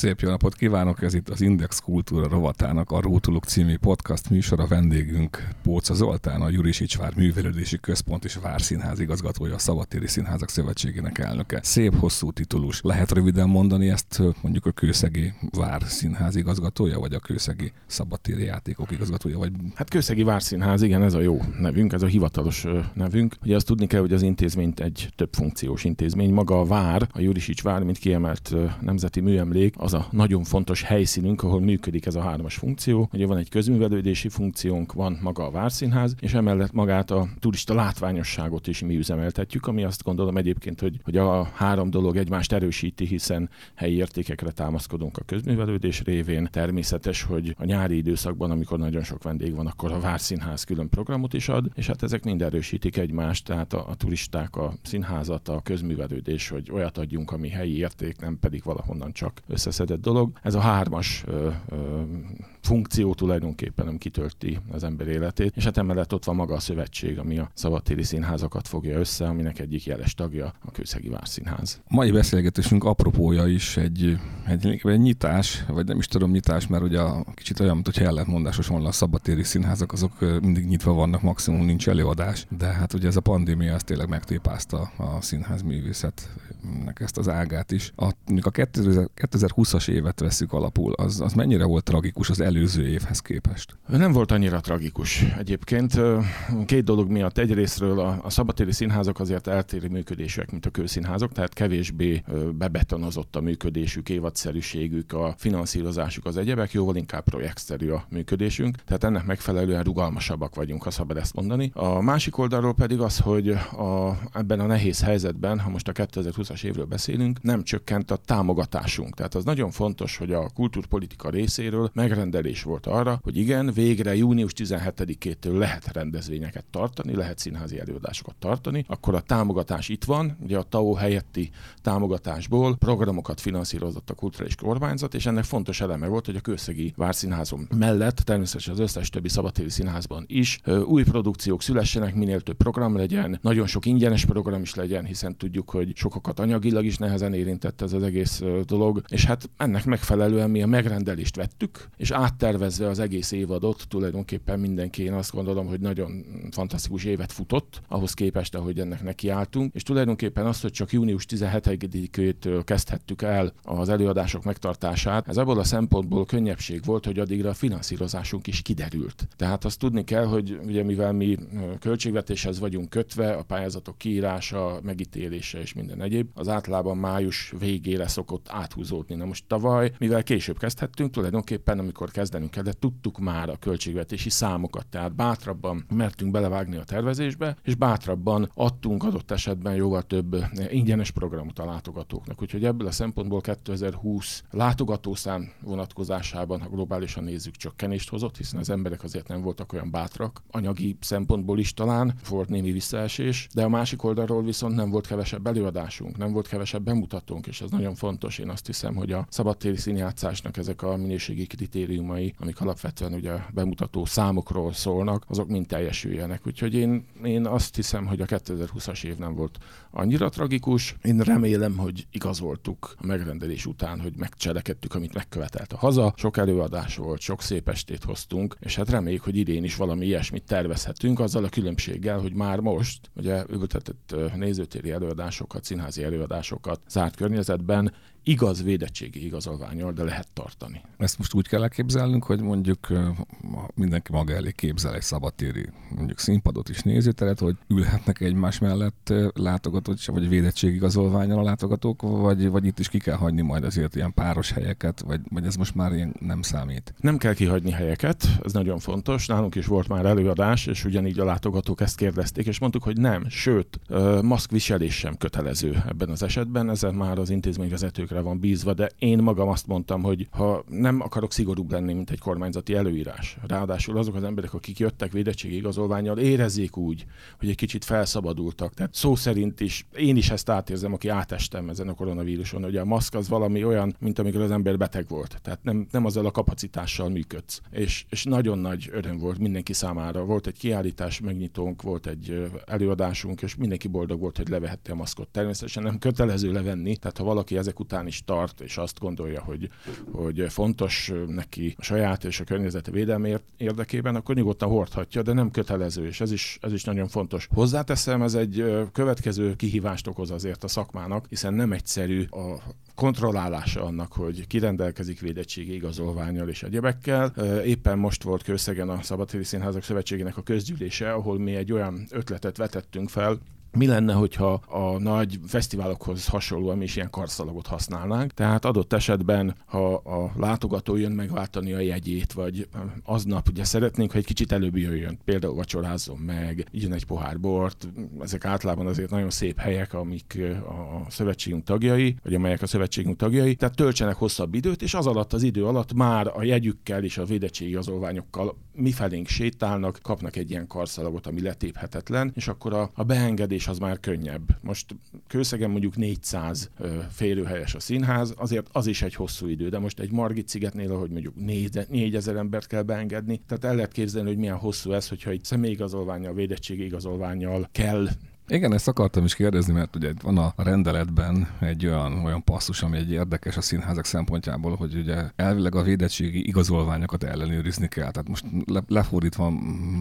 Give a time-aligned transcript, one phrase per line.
[0.00, 1.02] Szép jó napot kívánok!
[1.02, 4.60] Ez itt az Index Kultúra rovatának a Rótuluk című podcast műsor.
[4.60, 10.48] A vendégünk Póca Zoltán, a Jurisics Vár Művelődési Központ és Várszínház igazgatója, a Szabadtéri Színházak
[10.48, 11.60] Szövetségének elnöke.
[11.62, 12.80] Szép hosszú titulus.
[12.82, 19.38] Lehet röviden mondani ezt mondjuk a Kőszegi Várszínház igazgatója, vagy a Kőszegi Szabadtéri Játékok igazgatója?
[19.38, 19.52] Vagy...
[19.74, 23.36] Hát Kőszegi Várszínház, igen, ez a jó nevünk, ez a hivatalos nevünk.
[23.42, 26.32] Ugye azt tudni kell, hogy az intézményt egy több funkciós intézmény.
[26.32, 31.42] Maga a vár, a Jurisics Vár, mint kiemelt nemzeti műemlék, az a nagyon fontos helyszínünk,
[31.42, 33.08] ahol működik ez a hármas funkció.
[33.12, 38.66] Ugye van egy közművelődési funkciónk, van maga a Várszínház, és emellett magát a turista látványosságot
[38.66, 43.50] is mi üzemeltetjük, ami azt gondolom egyébként, hogy, hogy a három dolog egymást erősíti, hiszen
[43.74, 46.48] helyi értékekre támaszkodunk a közművelődés révén.
[46.50, 51.34] Természetes, hogy a nyári időszakban, amikor nagyon sok vendég van, akkor a Várszínház külön programot
[51.34, 55.60] is ad, és hát ezek mind erősítik egymást, tehát a, a turisták, a színházat, a
[55.60, 60.30] közművelődés, hogy olyat adjunk, ami helyi érték, nem pedig valahonnan csak össze összeszedett dolog.
[60.42, 62.00] Ez a hármas ö, ö,
[62.60, 67.18] funkció tulajdonképpen nem kitölti az ember életét, és hát emellett ott van maga a szövetség,
[67.18, 71.80] ami a szabadtéri színházakat fogja össze, aminek egyik jeles tagja a Kőszegi Várszínház.
[71.84, 76.82] A mai beszélgetésünk apropója is egy, egy, egy nyitás, vagy nem is tudom nyitás, mert
[76.82, 77.00] ugye
[77.34, 81.88] kicsit olyan, mint hogy ellentmondásos volna a szabadtéri színházak, azok mindig nyitva vannak, maximum nincs
[81.88, 87.28] előadás, de hát ugye ez a pandémia az tényleg megtépázta a színház művészetnek ezt az
[87.28, 87.92] ágát is.
[87.96, 88.10] A,
[88.40, 88.50] a
[89.60, 93.76] 2020-as évet veszük alapul, az, az mennyire volt tragikus az előző évhez képest?
[93.86, 95.24] Nem volt annyira tragikus.
[95.38, 96.00] Egyébként
[96.66, 97.38] két dolog miatt.
[97.38, 102.22] Egyrésztről a, a szabadtéri színházak azért eltérő működésűek, mint a kőszínházak, tehát kevésbé
[102.58, 109.26] bebetonozott a működésük, évadszerűségük, a finanszírozásuk az egyebek, jóval inkább projektszerű a működésünk, tehát ennek
[109.26, 111.70] megfelelően rugalmasabbak vagyunk, ha szabad ezt mondani.
[111.74, 116.64] A másik oldalról pedig az, hogy a, ebben a nehéz helyzetben, ha most a 2020-as
[116.64, 119.14] évről beszélünk, nem csökkent a támogatásunk.
[119.14, 124.16] Tehát az nagyon fontos, hogy a kultúrpolitika részéről megrendelés rendelés volt arra, hogy igen, végre
[124.16, 130.58] június 17-től lehet rendezvényeket tartani, lehet színházi előadásokat tartani, akkor a támogatás itt van, ugye
[130.58, 131.50] a TAO helyetti
[131.82, 137.68] támogatásból programokat finanszírozott a kulturális kormányzat, és ennek fontos eleme volt, hogy a Kőszegi Várszínházon
[137.76, 143.38] mellett, természetesen az összes többi szabadtéri színházban is új produkciók szülessenek, minél több program legyen,
[143.42, 147.92] nagyon sok ingyenes program is legyen, hiszen tudjuk, hogy sokakat anyagilag is nehezen érintett ez
[147.92, 152.98] az egész dolog, és hát ennek megfelelően mi a megrendelést vettük, és át áttervezve az
[152.98, 158.80] egész évadot, tulajdonképpen mindenki, én azt gondolom, hogy nagyon fantasztikus évet futott, ahhoz képest, ahogy
[158.80, 165.36] ennek nekiálltunk, és tulajdonképpen azt, hogy csak június 17-től kezdhettük el az előadások megtartását, ez
[165.36, 169.28] abból a szempontból könnyebbség volt, hogy addigra a finanszírozásunk is kiderült.
[169.36, 171.38] Tehát azt tudni kell, hogy ugye mivel mi
[171.78, 178.46] költségvetéshez vagyunk kötve, a pályázatok kiírása, megítélése és minden egyéb, az általában május végére szokott
[178.48, 179.14] áthúzódni.
[179.14, 184.86] Na most tavaly, mivel később kezdhettünk, tulajdonképpen amikor kezdenünk kellett, tudtuk már a költségvetési számokat,
[184.86, 190.36] tehát bátrabban mertünk belevágni a tervezésbe, és bátrabban adtunk adott esetben jóval több
[190.68, 192.42] ingyenes programot a látogatóknak.
[192.42, 199.02] Úgyhogy ebből a szempontból 2020 látogatószám vonatkozásában, ha globálisan nézzük, csökkenést hozott, hiszen az emberek
[199.02, 204.04] azért nem voltak olyan bátrak, anyagi szempontból is talán volt némi visszaesés, de a másik
[204.04, 208.38] oldalról viszont nem volt kevesebb előadásunk, nem volt kevesebb bemutatónk, és ez nagyon fontos.
[208.38, 213.32] Én azt hiszem, hogy a szabadtéri színjátszásnak ezek a minőségi kritérium kritériumai, amik alapvetően ugye
[213.52, 216.46] bemutató számokról szólnak, azok mind teljesüljenek.
[216.46, 219.58] Úgyhogy én, én azt hiszem, hogy a 2020-as év nem volt
[219.90, 220.96] annyira tragikus.
[221.02, 226.14] Én remélem, hogy igazoltuk a megrendelés után, hogy megcselekedtük, amit megkövetelt a haza.
[226.16, 230.44] Sok előadás volt, sok szép estét hoztunk, és hát reméljük, hogy idén is valami ilyesmit
[230.44, 237.92] tervezhetünk, azzal a különbséggel, hogy már most ugye ültetett nézőtéri előadásokat, színházi előadásokat zárt környezetben
[238.22, 240.80] igaz védettségi igazolványal, de lehet tartani.
[240.96, 242.88] Ezt most úgy kell elképzelnünk, hogy mondjuk
[243.74, 249.79] mindenki maga elé képzel egy szabadtéri mondjuk színpadot is nézőteret, hogy ülhetnek egymás mellett látogatók,
[250.06, 254.14] vagy védettségi igazolványal a látogatók, vagy, vagy itt is ki kell hagyni majd azért ilyen
[254.14, 256.94] páros helyeket, vagy, vagy ez most már ilyen nem számít?
[257.00, 259.26] Nem kell kihagyni helyeket, ez nagyon fontos.
[259.26, 263.28] Nálunk is volt már előadás, és ugyanígy a látogatók ezt kérdezték, és mondtuk, hogy nem,
[263.28, 263.80] sőt,
[264.22, 269.48] maszkviselés sem kötelező ebben az esetben, ezen már az intézményvezetőkre van bízva, de én magam
[269.48, 273.36] azt mondtam, hogy ha nem akarok szigorúbb lenni, mint egy kormányzati előírás.
[273.46, 277.06] Ráadásul azok az emberek, akik jöttek védettségi igazolványjal, érezzék úgy,
[277.38, 278.74] hogy egy kicsit felszabadultak.
[278.74, 282.84] Tehát szó szerint is, én is ezt átérzem, aki átestem ezen a koronavíruson, hogy a
[282.84, 285.38] maszk az valami olyan, mint amikor az ember beteg volt.
[285.42, 287.60] Tehát nem, nem azzal a kapacitással működsz.
[287.70, 290.24] És, és nagyon nagy öröm volt mindenki számára.
[290.24, 295.28] Volt egy kiállítás, megnyitónk, volt egy előadásunk, és mindenki boldog volt, hogy levehette a maszkot.
[295.28, 299.68] Természetesen nem kötelező levenni, tehát ha valaki ezek után is tart, és azt gondolja, hogy,
[300.12, 305.50] hogy fontos neki a saját és a környezete védelmi érdekében, akkor nyugodtan hordhatja, de nem
[305.50, 307.48] kötelező, és ez is, ez is nagyon fontos.
[307.54, 312.62] Hozzáteszem, ez egy következő kihívást okoz azért a szakmának, hiszen nem egyszerű a
[312.94, 317.26] kontrollálása annak, hogy kirendelkezik védettségi igazolványal és egyebekkel.
[317.64, 322.56] Éppen most volt Kőszegen a Szabadtéri Színházak Szövetségének a közgyűlése, ahol mi egy olyan ötletet
[322.56, 323.38] vetettünk fel,
[323.72, 328.32] mi lenne, hogyha a nagy fesztiválokhoz hasonlóan is ilyen karszalagot használnánk?
[328.32, 332.68] Tehát adott esetben, ha a látogató jön megváltani a jegyét, vagy
[333.04, 337.88] aznap ugye szeretnénk, hogy egy kicsit előbb jöjjön, például vacsorázzon meg, jön egy pohár bort,
[338.20, 340.38] ezek általában azért nagyon szép helyek, amik
[341.06, 345.32] a szövetségünk tagjai, vagy amelyek a szövetségünk tagjai, tehát töltsenek hosszabb időt, és az alatt
[345.32, 350.50] az idő alatt már a jegyükkel és a védettségi igazolványokkal mi felénk sétálnak, kapnak egy
[350.50, 354.56] ilyen karszalagot, ami letéphetetlen, és akkor a, a beengedés az már könnyebb.
[354.60, 356.70] Most Kőszegen mondjuk 400
[357.10, 361.10] férőhelyes a színház, azért az is egy hosszú idő, de most egy Margit szigetnél, ahogy
[361.10, 361.34] mondjuk
[361.88, 366.34] 4000 embert kell beengedni, tehát el lehet képzelni, hogy milyen hosszú ez, hogyha egy személyigazolványjal,
[366.34, 368.08] védettségi igazolványjal kell
[368.50, 372.96] igen, ezt akartam is kérdezni, mert ugye van a rendeletben egy olyan, olyan passzus, ami
[372.96, 378.10] egy érdekes a színházak szempontjából, hogy ugye elvileg a védettségi igazolványokat ellenőrizni kell.
[378.10, 379.52] Tehát most le, lefordítva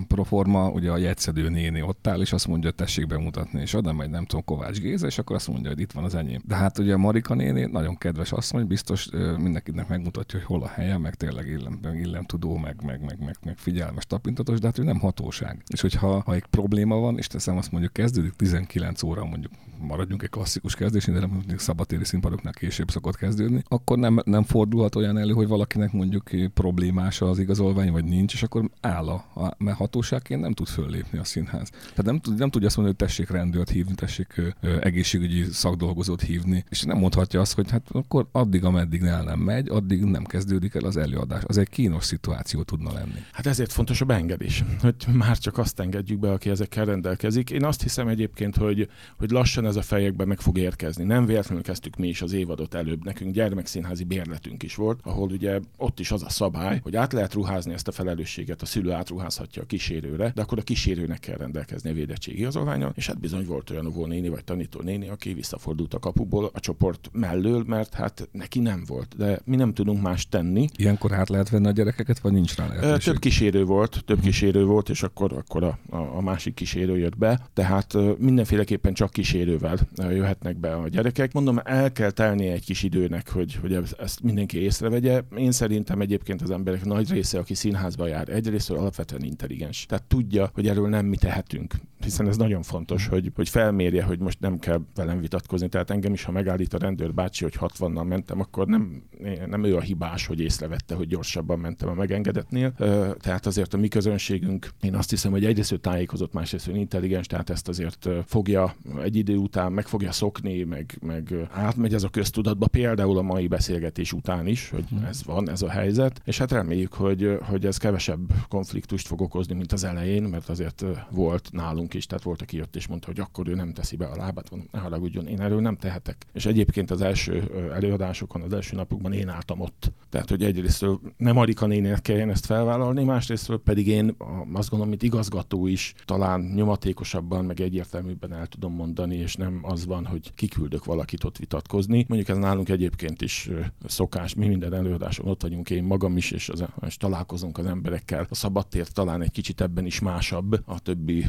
[0.07, 4.09] proforma, ugye a jegyszedő néni ott áll, és azt mondja, tessék bemutatni, és oda megy,
[4.09, 6.41] nem tudom, Kovács Géza, és akkor azt mondja, hogy itt van az enyém.
[6.45, 10.67] De hát ugye a Marika néni nagyon kedves mondja, biztos mindenkinek megmutatja, hogy hol a
[10.67, 11.47] helye, meg tényleg
[11.93, 15.63] illem tudó, meg, meg, meg, meg, meg figyelmes tapintatos, de hát ő nem hatóság.
[15.67, 20.23] És hogyha ha egy probléma van, és teszem azt mondjuk kezdődik 19 óra mondjuk maradjunk
[20.23, 24.95] egy klasszikus kezdésnél, de nem mondjuk szabatéri színpadoknál később szokott kezdődni, akkor nem, nem fordulhat
[24.95, 29.73] olyan elő, hogy valakinek mondjuk problémás az igazolvány, vagy nincs, és akkor áll a, a
[29.73, 31.69] hatóságként nem tud föllépni a színház.
[31.69, 36.21] Tehát nem, tud, nem tudja azt mondani, hogy tessék rendőrt hívni, tessék ö, egészségügyi szakdolgozót
[36.21, 40.23] hívni, és nem mondhatja azt, hogy hát akkor addig, ameddig el nem megy, addig nem
[40.23, 41.43] kezdődik el az előadás.
[41.45, 43.19] Az egy kínos szituáció tudna lenni.
[43.31, 47.49] Hát ezért fontos a beengedés, hogy már csak azt engedjük be, aki ezekkel rendelkezik.
[47.49, 51.03] Én azt hiszem egyébként, hogy, hogy lassan ez a fejekben meg fog érkezni.
[51.03, 53.03] Nem véletlenül kezdtük mi is az évadot előbb.
[53.03, 57.33] Nekünk gyermekszínházi bérletünk is volt, ahol ugye ott is az a szabály, hogy át lehet
[57.33, 61.89] ruházni ezt a felelősséget, a szülő átruházhatja a kísérőre, de akkor a kísérőnek kell rendelkezni
[61.89, 65.99] a védettségi igazolványon, és hát bizony volt olyan néni vagy tanító néni, aki visszafordult a
[65.99, 69.15] kapuból a csoport mellől, mert hát neki nem volt.
[69.17, 70.67] De mi nem tudunk más tenni.
[70.75, 73.03] Ilyenkor át lehet venni a gyerekeket, vagy nincs rá lehetőség?
[73.03, 77.17] Több kísérő volt, több kísérő volt, és akkor, akkor a, a, a másik kísérő jött
[77.17, 77.47] be.
[77.53, 81.33] Tehát mindenféleképpen csak kísérővel jöhetnek be a gyerekek.
[81.33, 85.21] Mondom, el kell telni egy kis időnek, hogy, hogy ezt mindenki észrevegye.
[85.37, 89.85] Én szerintem egyébként az emberek nagy része, aki színházba jár, egyrészt alapvetően intelligens.
[89.85, 94.19] Tehát tudja, hogy erről nem mi tehetünk hiszen ez nagyon fontos, hogy, hogy felmérje, hogy
[94.19, 95.69] most nem kell velem vitatkozni.
[95.69, 99.03] Tehát engem is, ha megállít a rendőr bácsi, hogy 60-nal mentem, akkor nem,
[99.45, 102.73] nem ő a hibás, hogy észrevette, hogy gyorsabban mentem a megengedetnél.
[103.19, 107.27] Tehát azért a mi közönségünk, én azt hiszem, hogy egyrészt ő tájékozott, másrészt ő intelligens,
[107.27, 112.09] tehát ezt azért fogja egy idő után, meg fogja szokni, meg, meg átmegy ez a
[112.09, 115.03] köztudatba, például a mai beszélgetés után is, hogy mhm.
[115.03, 119.55] ez van, ez a helyzet, és hát reméljük, hogy, hogy ez kevesebb konfliktust fog okozni,
[119.55, 123.19] mint az elején, mert azért volt nálunk is, tehát volt, aki jött és mondta, hogy
[123.19, 126.25] akkor ő nem teszi be a lábát, mondom, ne haragudjon, én erről nem tehetek.
[126.33, 129.91] És egyébként az első előadásokon, az első napokban én álltam ott.
[130.09, 130.85] Tehát, hogy egyrészt
[131.17, 134.15] nem Marika nénének kelljen ezt felvállalni, másrészt pedig én
[134.53, 139.59] azt gondolom, mint igazgató is talán nyomatékosabban, meg egyért legegyértelműbben el tudom mondani, és nem
[139.61, 142.05] az van, hogy kiküldök valakit ott vitatkozni.
[142.07, 143.49] Mondjuk ez nálunk egyébként is
[143.85, 148.27] szokás, mi minden előadáson ott vagyunk, én magam is, és, az, és találkozunk az emberekkel.
[148.29, 151.25] A szabadtér talán egy kicsit ebben is másabb a többi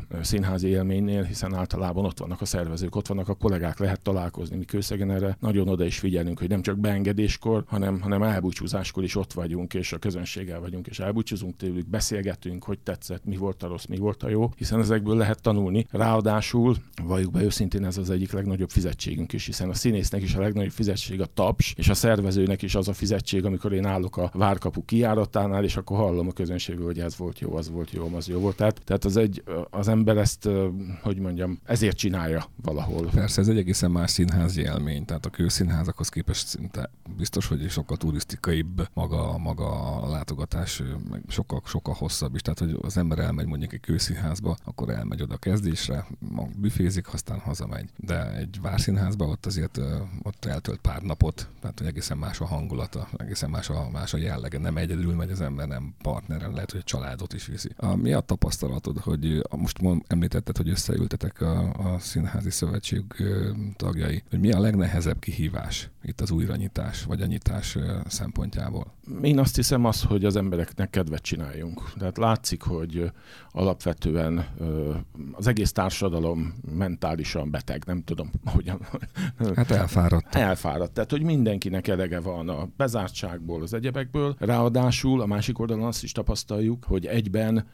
[0.51, 4.57] színházi élménynél, hiszen általában ott vannak a szervezők, ott vannak a kollégák, lehet találkozni.
[4.57, 9.17] Mi kőszegen erre nagyon oda is figyelünk, hogy nem csak beengedéskor, hanem, hanem elbúcsúzáskor is
[9.17, 13.67] ott vagyunk, és a közönséggel vagyunk, és elbúcsúzunk tőlük, beszélgetünk, hogy tetszett, mi volt a
[13.67, 15.87] rossz, mi volt a jó, hiszen ezekből lehet tanulni.
[15.91, 20.41] Ráadásul, valljuk be őszintén, ez az egyik legnagyobb fizetségünk is, hiszen a színésznek is a
[20.41, 24.31] legnagyobb fizetség a taps, és a szervezőnek is az a fizetség, amikor én állok a
[24.35, 28.29] várkapu kiáratánál, és akkor hallom a közönségből, hogy ez volt jó, az volt jó, az
[28.29, 28.57] jó volt.
[28.57, 30.40] Tehát, tehát az, egy, az ember ezt,
[31.03, 33.07] hogy mondjam, ezért csinálja valahol.
[33.07, 37.97] Persze, ez egy egészen más színházi élmény, tehát a kőszínházakhoz képest szinte biztos, hogy sokkal
[37.97, 42.41] turisztikaibb maga, maga a látogatás, meg sokkal, sokkal hosszabb is.
[42.41, 46.07] Tehát, hogy az ember elmegy mondjuk egy kőszínházba, akkor elmegy oda a kezdésre,
[46.57, 47.91] büfézik, aztán hazamegy.
[47.97, 49.81] De egy várszínházba ott azért
[50.23, 54.17] ott eltölt pár napot, tehát hogy egészen más a hangulata, egészen más a, más a
[54.17, 54.59] jellege.
[54.59, 57.69] Nem egyedül megy az ember, nem partneren, lehet, hogy a családot is viszi.
[57.77, 59.81] A, mi a tapasztalatod, hogy most
[60.35, 63.05] említetted, hogy összeültetek a, a Színházi Szövetség
[63.77, 68.93] tagjai, hogy mi a legnehezebb kihívás itt az újranyitás vagy a nyitás szempontjából?
[69.23, 71.93] Én azt hiszem az, hogy az embereknek kedvet csináljunk.
[71.99, 73.13] Tehát látszik, hogy
[73.51, 74.47] alapvetően
[75.33, 78.81] az egész társadalom mentálisan beteg, nem tudom, hogyan.
[79.55, 80.35] Hát elfáradt.
[80.35, 80.93] Elfáradt.
[80.93, 84.37] Tehát, hogy mindenkinek elege van a bezártságból, az egyebekből.
[84.39, 87.67] Ráadásul a másik oldalon azt is tapasztaljuk, hogy egyben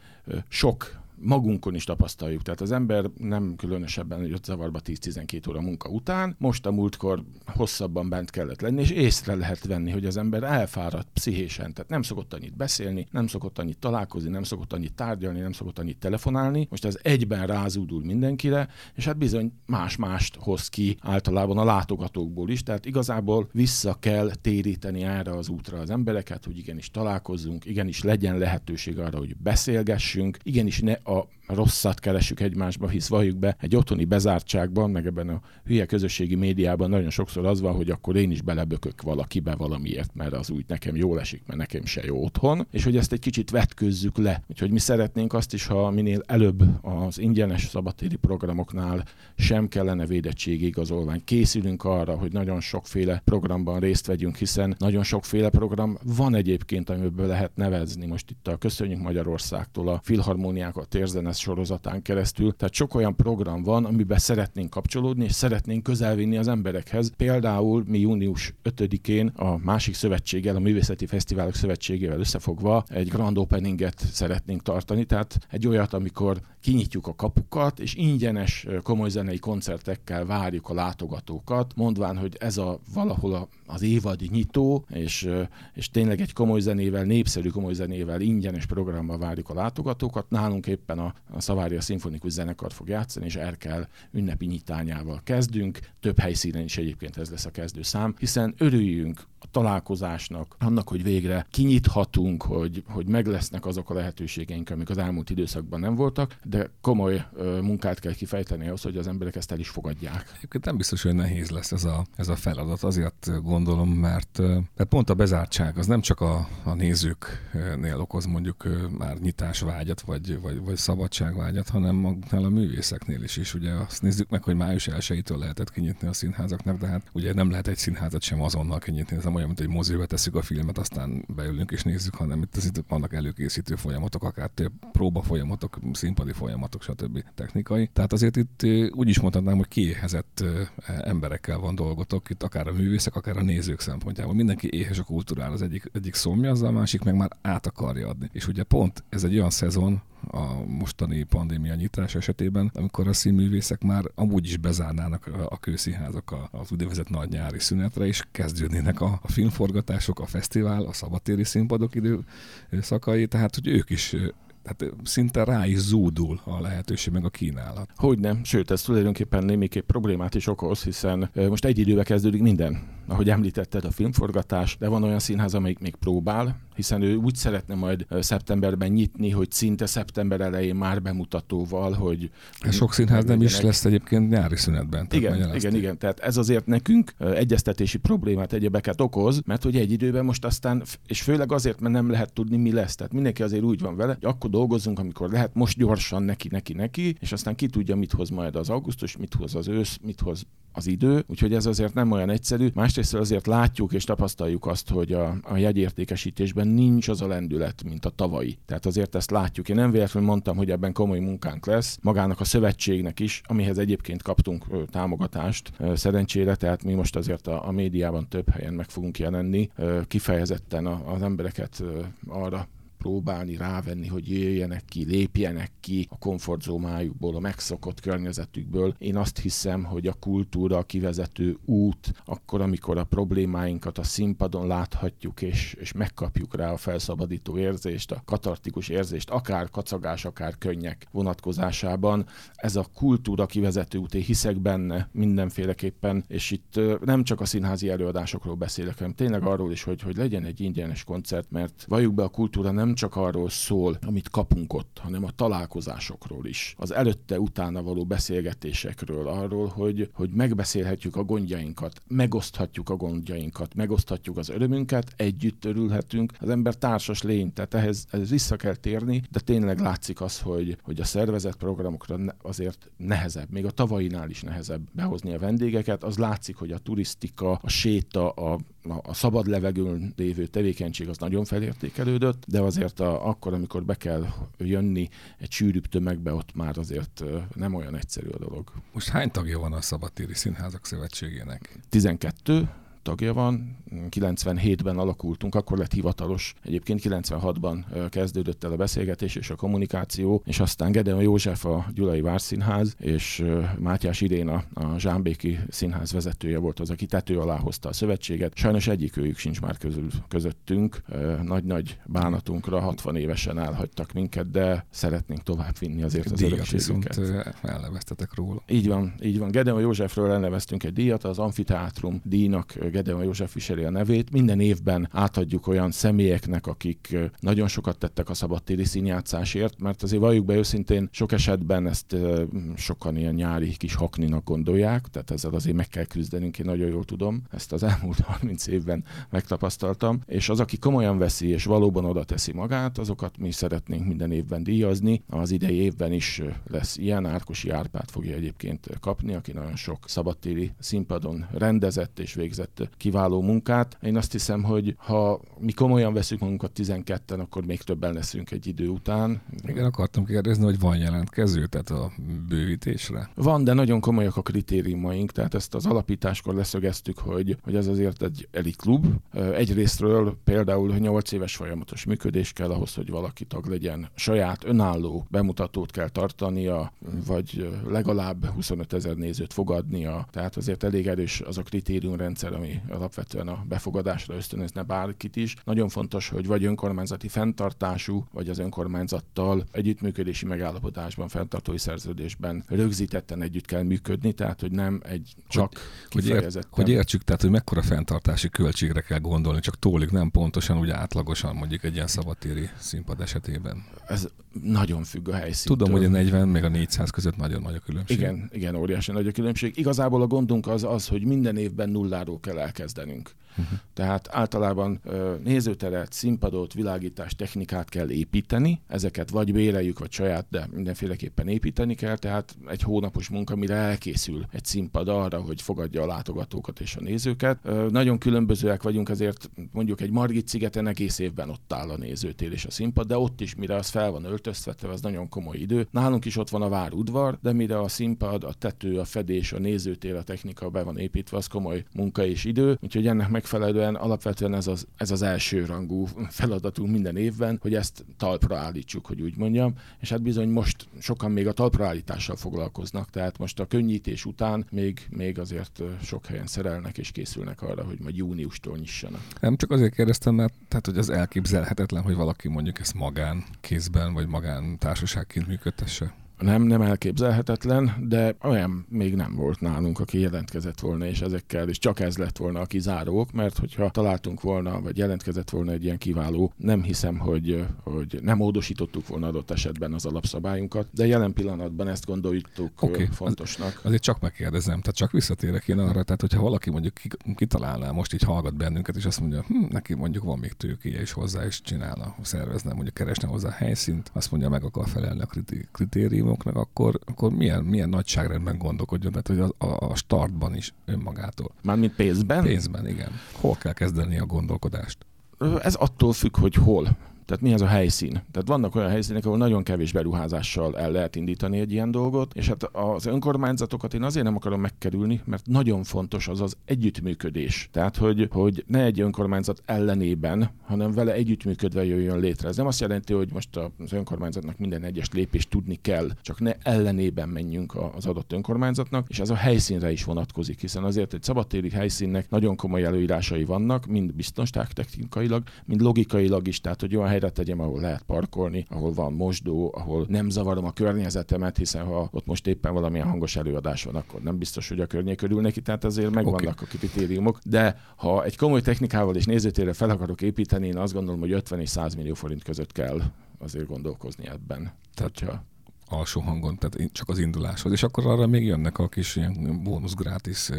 [0.47, 2.41] sok magunkon is tapasztaljuk.
[2.41, 8.09] Tehát az ember nem különösebben jött zavarba 10-12 óra munka után, most a múltkor hosszabban
[8.09, 11.73] bent kellett lenni, és észre lehet venni, hogy az ember elfáradt pszichésen.
[11.73, 15.79] Tehát nem szokott annyit beszélni, nem szokott annyit találkozni, nem szokott annyit tárgyalni, nem szokott
[15.79, 16.67] annyit telefonálni.
[16.69, 22.63] Most ez egyben rázúdul mindenkire, és hát bizony más-mást hoz ki általában a látogatókból is.
[22.63, 28.37] Tehát igazából vissza kell téríteni erre az útra az embereket, hogy igenis találkozzunk, igenis legyen
[28.37, 34.05] lehetőség arra, hogy beszélgessünk, igenis ne a rosszat keresünk egymásba, hisz valljuk be, egy otthoni
[34.05, 38.41] bezártságban, meg ebben a hülye közösségi médiában nagyon sokszor az van, hogy akkor én is
[38.41, 42.83] belebökök valakibe valamiért, mert az úgy nekem jól esik, mert nekem se jó otthon, és
[42.83, 44.43] hogy ezt egy kicsit vetközzük le.
[44.47, 49.03] Úgyhogy mi szeretnénk azt is, ha minél előbb az ingyenes szabadtéri programoknál
[49.37, 51.21] sem kellene védettségi igazolvány.
[51.23, 57.27] Készülünk arra, hogy nagyon sokféle programban részt vegyünk, hiszen nagyon sokféle program van egyébként, amiből
[57.27, 58.05] lehet nevezni.
[58.05, 60.87] Most itt a Köszönjük Magyarországtól a filharmóniákat,
[61.37, 62.55] érzene sorozatán keresztül.
[62.55, 67.11] Tehát sok olyan program van, amiben szeretnénk kapcsolódni, és szeretnénk közelvinni az emberekhez.
[67.17, 73.99] Például mi június 5-én a másik szövetséggel, a Művészeti Fesztiválok Szövetségével összefogva egy grand openinget
[74.11, 80.69] szeretnénk tartani, tehát egy olyat, amikor kinyitjuk a kapukat, és ingyenes komoly zenei koncertekkel várjuk
[80.69, 85.29] a látogatókat, mondván, hogy ez a valahol a, az évadi nyitó, és,
[85.73, 90.29] és tényleg egy komoly zenével, népszerű komoly zenével, ingyenes programmal várjuk a látogatókat.
[90.29, 95.79] Nálunk éppen a, a Szavária Szimfonikus Zenekar fog játszani, és Erkel ünnepi nyitányával kezdünk.
[95.99, 101.03] Több helyszínen is egyébként ez lesz a kezdő szám, hiszen örüljünk a találkozásnak, annak, hogy
[101.03, 106.37] végre kinyithatunk, hogy, hogy meg lesznek azok a lehetőségeink, amik az elmúlt időszakban nem voltak,
[106.43, 110.31] de komoly ö, munkát kell kifejteni ahhoz, hogy az emberek ezt el is fogadják.
[110.37, 114.37] Egyébként nem biztos, hogy nehéz lesz ez a, ez a feladat, azért gondolom, mert,
[114.75, 120.41] mert pont a bezártság az nem csak a, a nézőknél okoz mondjuk már nyitásvágyat, vagy,
[120.41, 123.37] vagy, vagy szabadságvágyat, hanem magnál a művészeknél is.
[123.37, 127.33] És ugye azt nézzük meg, hogy május 1 lehetett kinyitni a színházaknak, de hát ugye
[127.33, 130.41] nem lehet egy színházat sem azonnal kinyitni, ez nem olyan, mint egy moziba tesszük a
[130.41, 135.79] filmet, aztán beülünk és nézzük, hanem itt, itt vannak előkészítő folyamatok, akár több próba folyamatok,
[135.93, 137.23] színpadi folyamatok, stb.
[137.35, 137.89] technikai.
[137.93, 140.43] Tehát azért itt úgy is mondhatnám, hogy kiéhezett
[140.85, 144.33] emberekkel van dolgotok, itt akár a művészek, akár a nézők szempontjából.
[144.33, 148.07] Mindenki éhes a kultúrál, az egyik, egyik szomja, az a másik meg már át akarja
[148.07, 148.29] adni.
[148.31, 150.01] És ugye pont ez egy olyan szezon,
[150.31, 156.71] a mostani pandémia nyitás esetében, amikor a színművészek már amúgy is bezárnának a kőszínházak az
[156.71, 163.27] úgynevezett nagy nyári szünetre, és kezdődnének a, a filmforgatások, a fesztivál, a szabatéri színpadok időszakai,
[163.27, 164.15] tehát hogy ők is
[164.67, 167.89] tehát szinte rá is zúdul a lehetőség, meg a kínálat.
[167.95, 172.95] Hogy nem, sőt, ez tulajdonképpen némiképp problémát is okoz, hiszen most egy időbe kezdődik minden.
[173.09, 177.75] Ahogy említetted, a filmforgatás, de van olyan színház, amelyik még próbál, hiszen ő úgy szeretne
[177.75, 182.29] majd szeptemberben nyitni, hogy szinte szeptember elején már bemutatóval, hogy...
[182.59, 185.07] Hát sok színház nem is lesz egyébként nyári szünetben.
[185.11, 185.97] Igen, igen, igen.
[185.97, 191.21] Tehát ez azért nekünk egyeztetési problémát, egyebeket okoz, mert hogy egy időben most aztán, és
[191.21, 192.95] főleg azért, mert nem lehet tudni, mi lesz.
[192.95, 196.73] Tehát mindenki azért úgy van vele, hogy akkor dolgozunk, amikor lehet, most gyorsan neki, neki,
[196.73, 200.19] neki, és aztán ki tudja, mit hoz majd az augusztus, mit hoz az ősz, mit
[200.19, 202.67] hoz az idő, úgyhogy ez azért nem olyan egyszerű.
[202.73, 208.05] Másrészt azért látjuk és tapasztaljuk azt, hogy a, a jegyértékesítésben nincs az a lendület, mint
[208.05, 208.57] a tavalyi.
[208.65, 209.69] Tehát azért ezt látjuk.
[209.69, 211.97] Én nem véletlenül mondtam, hogy ebben komoly munkánk lesz.
[212.01, 217.47] Magának a szövetségnek is, amihez egyébként kaptunk ö, támogatást ö, szerencsére, tehát mi most azért
[217.47, 222.67] a, a médiában több helyen meg fogunk jelenni, ö, kifejezetten a, az embereket ö, arra
[222.97, 228.95] próbálni rávenni, hogy jöjjenek ki, lépjenek ki a komfortzónájukból, a megszokott környezetükből.
[228.97, 234.67] Én azt hiszem, hogy a kultúra a kivezető út, akkor, amikor a problémáinkat a színpadon
[234.67, 241.07] láthatjuk, és, és megkapjuk rá a felszabadító érzést, a katartikus érzést, akár kacagás, akár könnyek
[241.11, 242.25] vonatkozásában.
[242.55, 247.89] Ez a kultúra kivezető út, én hiszek benne mindenféleképpen, és itt nem csak a színházi
[247.89, 252.23] előadásokról beszélek, hanem tényleg arról is, hogy, hogy legyen egy ingyenes koncert, mert valljuk be
[252.23, 256.75] a kultúra nem csak arról szól, amit kapunk ott, hanem a találkozásokról is.
[256.77, 264.49] Az előtte-utána való beszélgetésekről, arról, hogy, hogy megbeszélhetjük a gondjainkat, megoszthatjuk a gondjainkat, megoszthatjuk az
[264.49, 266.33] örömünket, együtt örülhetünk.
[266.39, 270.77] Az ember társas lény, tehát ehhez, ehhez vissza kell térni, de tényleg látszik az, hogy,
[270.81, 276.03] hogy a szervezett programokra azért nehezebb, még a tavainál is nehezebb behozni a vendégeket.
[276.03, 281.45] Az látszik, hogy a turisztika, a séta, a a szabad levegőn lévő tevékenység az nagyon
[281.45, 284.25] felértékelődött, de azért a, akkor, amikor be kell
[284.57, 287.23] jönni egy sűrűbb tömegbe, ott már azért
[287.55, 288.71] nem olyan egyszerű a dolog.
[288.93, 291.79] Most hány tagja van a Szabadtéri Színházak Szövetségének?
[291.89, 292.69] 12
[293.07, 293.77] tagja van,
[294.09, 296.53] 97-ben alakultunk, akkor lett hivatalos.
[296.63, 302.21] Egyébként 96-ban kezdődött el a beszélgetés és a kommunikáció, és aztán Gedeon József a Gyulai
[302.21, 303.45] Várszínház, és
[303.79, 308.55] Mátyás Iréna a Zsámbéki Színház vezetője volt az, aki tető alá hozta a szövetséget.
[308.55, 311.01] Sajnos egyik őjük sincs már közül, közöttünk.
[311.43, 317.19] Nagy-nagy bánatunkra 60 évesen elhagytak minket, de szeretnénk tovább vinni azért az viszont
[317.61, 318.63] elneveztetek róla.
[318.67, 319.51] Így van, így van.
[319.51, 324.31] Gedeon Józsefről elneveztünk egy díjat, az Amfiteátrum díjnak Gedeon József viseli a nevét.
[324.31, 330.45] Minden évben átadjuk olyan személyeknek, akik nagyon sokat tettek a szabadtéri színjátszásért, mert azért valljuk
[330.45, 332.15] be őszintén, sok esetben ezt
[332.75, 337.03] sokan ilyen nyári kis hakninak gondolják, tehát ezzel azért meg kell küzdenünk, én nagyon jól
[337.03, 342.23] tudom, ezt az elmúlt 30 évben megtapasztaltam, és az, aki komolyan veszi és valóban oda
[342.23, 345.23] teszi magát, azokat mi szeretnénk minden évben díjazni.
[345.29, 350.71] Az idei évben is lesz ilyen, Árkosi Árpát fogja egyébként kapni, aki nagyon sok szabadtéri
[350.79, 353.97] színpadon rendezett és végzett kiváló munkát.
[354.01, 358.67] Én azt hiszem, hogy ha mi komolyan veszünk magunkat 12-en, akkor még többen leszünk egy
[358.67, 359.41] idő után.
[359.67, 362.11] Igen, akartam kérdezni, hogy van jelentkező, tehát a
[362.47, 363.29] bővítésre?
[363.35, 368.23] Van, de nagyon komolyak a kritériumaink, tehát ezt az alapításkor leszögeztük, hogy, hogy ez azért
[368.23, 369.05] egy elit klub.
[369.53, 374.09] Egyrésztről például 8 éves folyamatos működés kell ahhoz, hogy valaki tag legyen.
[374.15, 376.91] Saját önálló bemutatót kell tartania,
[377.27, 380.27] vagy legalább 25 ezer nézőt fogadnia.
[380.31, 385.55] Tehát azért elég erős az a kritériumrendszer, ami alapvetően a befogadásra ösztönözne bárkit is.
[385.63, 393.65] Nagyon fontos, hogy vagy önkormányzati fenntartású, vagy az önkormányzattal együttműködési megállapodásban, fenntartói szerződésben rögzítetten együtt
[393.65, 395.71] kell működni, tehát hogy nem egy csak
[396.09, 396.29] hogy.
[396.29, 400.79] Hogy, ér, hogy értsük, tehát hogy mekkora fenntartási költségre kell gondolni, csak tólik nem pontosan,
[400.79, 403.83] úgy átlagosan mondjuk egy ilyen szabatéri színpad esetében.
[404.07, 404.27] Ez
[404.63, 405.77] nagyon függ a helyszíntől.
[405.77, 408.17] Tudom, hogy a 40 meg a 400 között nagyon nagy a különbség.
[408.17, 409.77] Igen, igen, óriási nagy a különbség.
[409.77, 413.31] Igazából a gondunk az az, hogy minden évben nulláról kell elkezdenünk.
[413.57, 413.79] Uh-huh.
[413.93, 415.01] Tehát általában
[415.43, 422.17] nézőteret, színpadot, világítás, technikát kell építeni, ezeket vagy béreljük, vagy saját, de mindenféleképpen építeni kell,
[422.17, 427.01] tehát egy hónapos munka, mire elkészül egy színpad arra, hogy fogadja a látogatókat és a
[427.01, 427.89] nézőket.
[427.89, 432.65] Nagyon különbözőek vagyunk, ezért mondjuk egy Margit szigeten egész évben ott áll a nézőtér és
[432.65, 435.87] a színpad, de ott is, mire az fel van öltöztetve, az nagyon komoly idő.
[435.91, 439.59] Nálunk is ott van a várudvar, de mire a színpad, a tető, a fedés, a
[439.59, 443.95] nézőtér, a technika be van építve, az komoly munka és idő, úgyhogy ennek meg megfelelően
[443.95, 449.21] alapvetően ez az, ez az első rangú feladatunk minden évben, hogy ezt talpra állítsuk, hogy
[449.21, 453.65] úgy mondjam, és hát bizony most sokan még a talpra állítással foglalkoznak, tehát most a
[453.65, 459.21] könnyítés után még, még azért sok helyen szerelnek és készülnek arra, hogy majd júniustól nyissanak.
[459.41, 464.13] Nem csak azért kérdeztem, mert tehát, hogy az elképzelhetetlen, hogy valaki mondjuk ezt magán kézben
[464.13, 466.13] vagy magán társaságként működtesse.
[466.39, 471.79] Nem, nem elképzelhetetlen, de olyan még nem volt nálunk, aki jelentkezett volna, és ezekkel, és
[471.79, 475.97] csak ez lett volna a kizárók, mert hogyha találtunk volna, vagy jelentkezett volna egy ilyen
[475.97, 481.87] kiváló, nem hiszem, hogy, hogy nem módosítottuk volna adott esetben az alapszabályunkat, de jelen pillanatban
[481.87, 482.45] ezt gondoljuk
[482.79, 483.05] okay.
[483.11, 483.67] fontosnak.
[483.67, 486.93] Az, azért csak megkérdezem, tehát csak visszatérek én arra, tehát hogyha valaki mondjuk
[487.35, 491.11] kitalálná, most így hallgat bennünket, és azt mondja, hm, neki mondjuk van még tőkéje is
[491.11, 495.25] hozzá, és csinálna, szervezne, mondjuk keresne hozzá helyszínt, azt mondja, meg akar felelni a
[496.35, 501.51] kritériumoknak, akkor, akkor milyen, milyen nagyságrendben gondolkodjon, tehát hogy a, a, startban is önmagától.
[501.61, 502.43] Mármint pénzben?
[502.43, 503.11] Pénzben, igen.
[503.33, 505.05] Hol kell kezdeni a gondolkodást?
[505.61, 506.97] Ez attól függ, hogy hol.
[507.27, 508.11] Tehát mi ez a helyszín?
[508.11, 512.47] Tehát vannak olyan helyszínek, ahol nagyon kevés beruházással el lehet indítani egy ilyen dolgot, és
[512.47, 517.69] hát az önkormányzatokat én azért nem akarom megkerülni, mert nagyon fontos az az együttműködés.
[517.71, 522.47] Tehát, hogy, hogy ne egy önkormányzat ellenében, hanem vele együttműködve jöjjön létre.
[522.47, 526.51] Ez nem azt jelenti, hogy most az önkormányzatnak minden egyes lépést tudni kell, csak ne
[526.61, 531.69] ellenében menjünk az adott önkormányzatnak, és ez a helyszínre is vonatkozik, hiszen azért egy szabadtéri
[531.69, 537.59] helyszínnek nagyon komoly előírásai vannak, mind biztonságtechnikailag, mind logikailag is, tehát hogy olyan helyre tegyem,
[537.59, 542.47] ahol lehet parkolni, ahol van mosdó, ahol nem zavarom a környezetemet, hiszen ha ott most
[542.47, 546.13] éppen valamilyen hangos előadás van, akkor nem biztos, hogy a környék örül neki, tehát azért
[546.13, 546.53] megvannak okay.
[546.61, 547.39] a kritériumok.
[547.43, 551.59] De ha egy komoly technikával és nézőtérre fel akarok építeni, én azt gondolom, hogy 50
[551.59, 553.01] és 100 millió forint között kell
[553.39, 554.71] azért gondolkozni ebben.
[554.93, 555.43] Tehát, hogyha
[555.89, 557.71] alsó hangon, tehát csak az induláshoz.
[557.71, 560.49] És akkor arra még jönnek a kis ilyen bónusz gratis,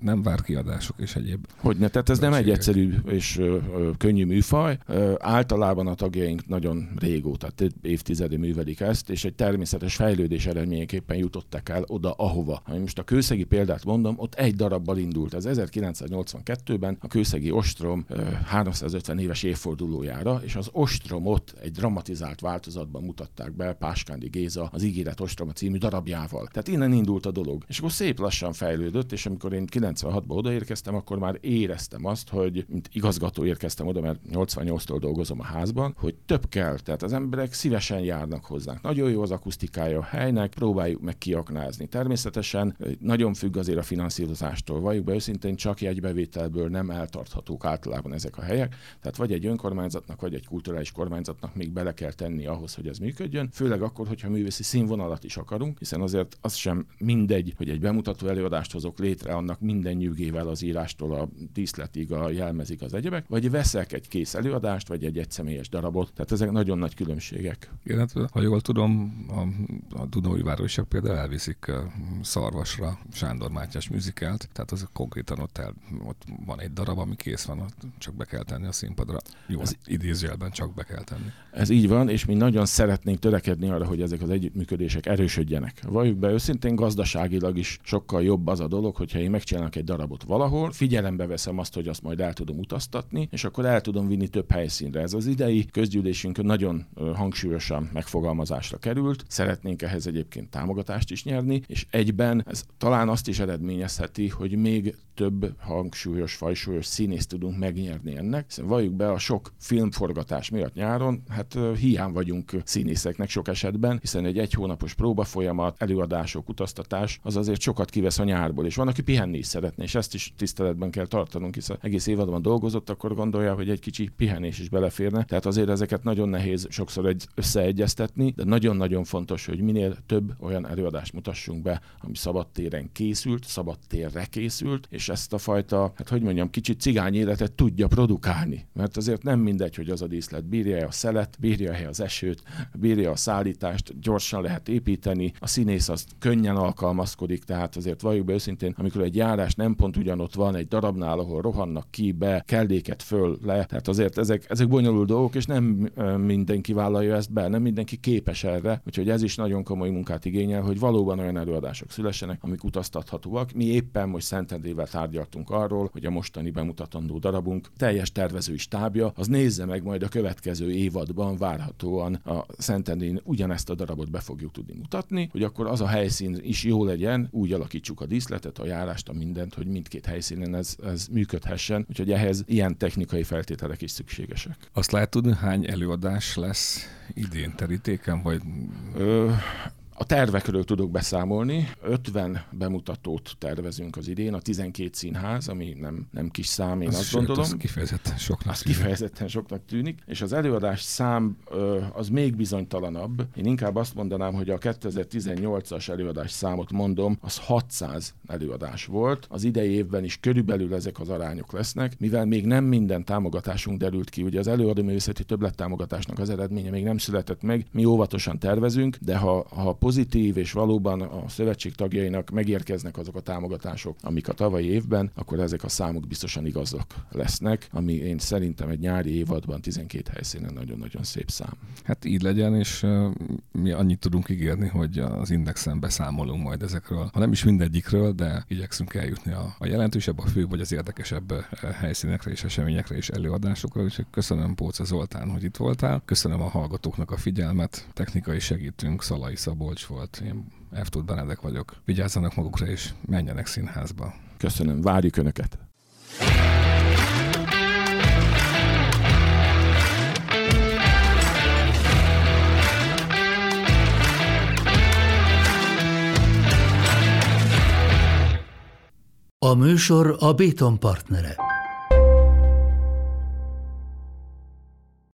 [0.00, 1.46] nem vár kiadások és egyéb.
[1.56, 3.40] Hogy ne, tehát ez nem egy egyszerű és
[3.98, 4.78] könnyű műfaj.
[5.18, 11.68] Általában a tagjaink nagyon régóta, tehát évtizedi művelik ezt, és egy természetes fejlődés eredményeképpen jutottak
[11.68, 12.62] el oda, ahova.
[12.64, 15.34] Ha most a kőszegi példát mondom, ott egy darabbal indult.
[15.34, 23.02] Ez 1982-ben a kőszegi ostrom ö, 350 éves évfordulójára, és az ostromot egy dramatizált változatban
[23.02, 26.46] mutatták be Páskándi Géza az Ígéret Ostroma című darabjával.
[26.46, 27.64] Tehát innen indult a dolog.
[27.66, 32.64] És akkor szép lassan fejlődött, és amikor én 96-ba odaérkeztem, akkor már éreztem azt, hogy
[32.68, 36.78] mint igazgató érkeztem oda, mert 88-tól dolgozom a házban, hogy több kell.
[36.78, 38.82] Tehát az emberek szívesen járnak hozzánk.
[38.82, 41.86] Nagyon jó az akusztikája a helynek, próbáljuk meg kiaknázni.
[41.86, 44.80] Természetesen nagyon függ azért a finanszírozástól.
[44.80, 48.76] Valljuk be őszintén, csak jegybevételből nem eltarthatók általában ezek a helyek.
[49.00, 52.98] Tehát vagy egy önkormányzatnak, vagy egy kulturális kormányzatnak még bele kell tenni ahhoz, hogy ez
[52.98, 53.48] működjön.
[53.52, 57.80] Főleg akkor, hogyha művész művészi színvonalat is akarunk, hiszen azért az sem mindegy, hogy egy
[57.80, 63.28] bemutató előadást hozok létre, annak minden nyűgével az írástól a díszletig, a jelmezig az egyebek,
[63.28, 66.12] vagy veszek egy kész előadást, vagy egy egyszemélyes darabot.
[66.12, 67.70] Tehát ezek nagyon nagy különbségek.
[67.84, 69.40] Igen, hát, ha jól tudom, a,
[70.00, 71.72] a Dunói városiak például elviszik
[72.22, 77.44] Szarvasra Sándor Mátyás műzikelt, tehát az konkrétan ott, el, ott van egy darab, ami kész
[77.44, 79.18] van, ott csak be kell tenni a színpadra.
[79.46, 81.30] Jó, ez idézőjelben csak be kell tenni.
[81.52, 85.82] Ez így van, és mi nagyon szeretnénk törekedni arra, hogy ezek az egy együttműködések erősödjenek.
[85.88, 90.22] Valljuk be őszintén, gazdaságilag is sokkal jobb az a dolog, hogyha én megcsinálok egy darabot
[90.22, 94.28] valahol, figyelembe veszem azt, hogy azt majd el tudom utaztatni, és akkor el tudom vinni
[94.28, 95.00] több helyszínre.
[95.00, 99.24] Ez az idei közgyűlésünkön nagyon hangsúlyosan megfogalmazásra került.
[99.28, 104.94] Szeretnénk ehhez egyébként támogatást is nyerni, és egyben ez talán azt is eredményezheti, hogy még
[105.14, 111.22] több hangsúlyos, fajsúlyos színészt tudunk megnyerni ennek, hiszen valljuk be a sok filmforgatás miatt nyáron,
[111.28, 117.60] hát hiány vagyunk színészeknek sok esetben, hiszen egy egy hónapos próbafolyamat, előadások, utaztatás, az azért
[117.60, 121.06] sokat kivesz a nyárból, és van, aki pihenni is szeretne, és ezt is tiszteletben kell
[121.06, 125.24] tartanunk, hiszen egész évadban dolgozott, akkor gondolja, hogy egy kicsi pihenés is beleférne.
[125.24, 130.66] Tehát azért ezeket nagyon nehéz sokszor egy összeegyeztetni, de nagyon-nagyon fontos, hogy minél több olyan
[130.68, 136.50] előadást mutassunk be, ami szabadtéren készült, szabadtérre készült, és ezt a fajta, hát hogy mondjam,
[136.50, 138.66] kicsit cigány életet tudja produkálni.
[138.72, 142.42] Mert azért nem mindegy, hogy az a díszlet bírja a szelet, bírja az esőt,
[142.74, 143.98] bírja a szállítást,
[144.30, 149.16] gyorsan lehet építeni, a színész az könnyen alkalmazkodik, tehát azért valljuk be őszintén, amikor egy
[149.16, 153.88] járás nem pont ugyanott van egy darabnál, ahol rohannak ki, be, kelléket föl, le, tehát
[153.88, 155.64] azért ezek, ezek bonyolult dolgok, és nem
[156.18, 160.62] mindenki vállalja ezt be, nem mindenki képes erre, úgyhogy ez is nagyon komoly munkát igényel,
[160.62, 163.52] hogy valóban olyan előadások szülessenek, amik utaztathatóak.
[163.52, 169.26] Mi éppen most Szentendrével tárgyaltunk arról, hogy a mostani bemutatandó darabunk teljes tervezői stábja, az
[169.26, 174.74] nézze meg majd a következő évadban várhatóan a Szentendrén ugyanezt a darabot be fogjuk tudni
[174.74, 179.08] mutatni, hogy akkor az a helyszín is jó legyen, úgy alakítsuk a díszletet, a járást,
[179.08, 184.56] a mindent, hogy mindkét helyszínen ez, ez működhessen, úgyhogy ehhez ilyen technikai feltételek is szükségesek.
[184.72, 188.42] Azt lehet tudni, hány előadás lesz idén terítéken, vagy...
[188.96, 189.32] Ö,
[189.98, 191.68] A tervekről tudok beszámolni.
[191.82, 196.94] 50 bemutatót tervezünk az idén, a 12 színház, ami nem, nem kis szám, én az
[196.94, 197.42] azt sőt, gondolom.
[197.42, 198.76] Az kifejezetten soknak az tűnik.
[198.76, 201.36] kifejezetten soknak tűnik, és az előadás szám
[201.92, 203.26] az még bizonytalanabb.
[203.34, 209.26] Én inkább azt mondanám, hogy a 2018-as előadás számot mondom, az 600 előadás volt.
[209.30, 214.10] Az idei évben is körülbelül ezek az arányok lesznek, mivel még nem minden támogatásunk derült
[214.10, 214.22] ki.
[214.22, 219.46] Ugye az előadóművészeti többlettámogatásnak az eredménye még nem született meg, mi óvatosan tervezünk, de ha,
[219.50, 225.10] ha pozitív és valóban a szövetség tagjainak megérkeznek azok a támogatások, amik a tavalyi évben,
[225.14, 230.54] akkor ezek a számok biztosan igazak lesznek, ami én szerintem egy nyári évadban 12 helyszínen
[230.54, 231.52] nagyon-nagyon szép szám.
[231.84, 232.86] Hát így legyen, és
[233.52, 238.44] mi annyit tudunk ígérni, hogy az Indexen beszámolunk majd ezekről, ha nem is mindegyikről, de
[238.48, 241.32] igyekszünk eljutni a, a jelentősebb, a főbb vagy az érdekesebb
[241.80, 247.10] helyszínekre és eseményekre és előadásokra, úgyhogy köszönöm Póca Zoltán, hogy itt voltál, köszönöm a hallgatóknak
[247.10, 250.46] a figyelmet, technikai segítünk Szalai Szabolcs volt, én
[250.84, 250.88] F.
[251.04, 251.76] Benedek vagyok.
[251.84, 254.14] Vigyázzanak magukra és menjenek színházba.
[254.36, 255.58] Köszönöm, várjuk Önöket!
[269.38, 271.55] A műsor a Béton partnere.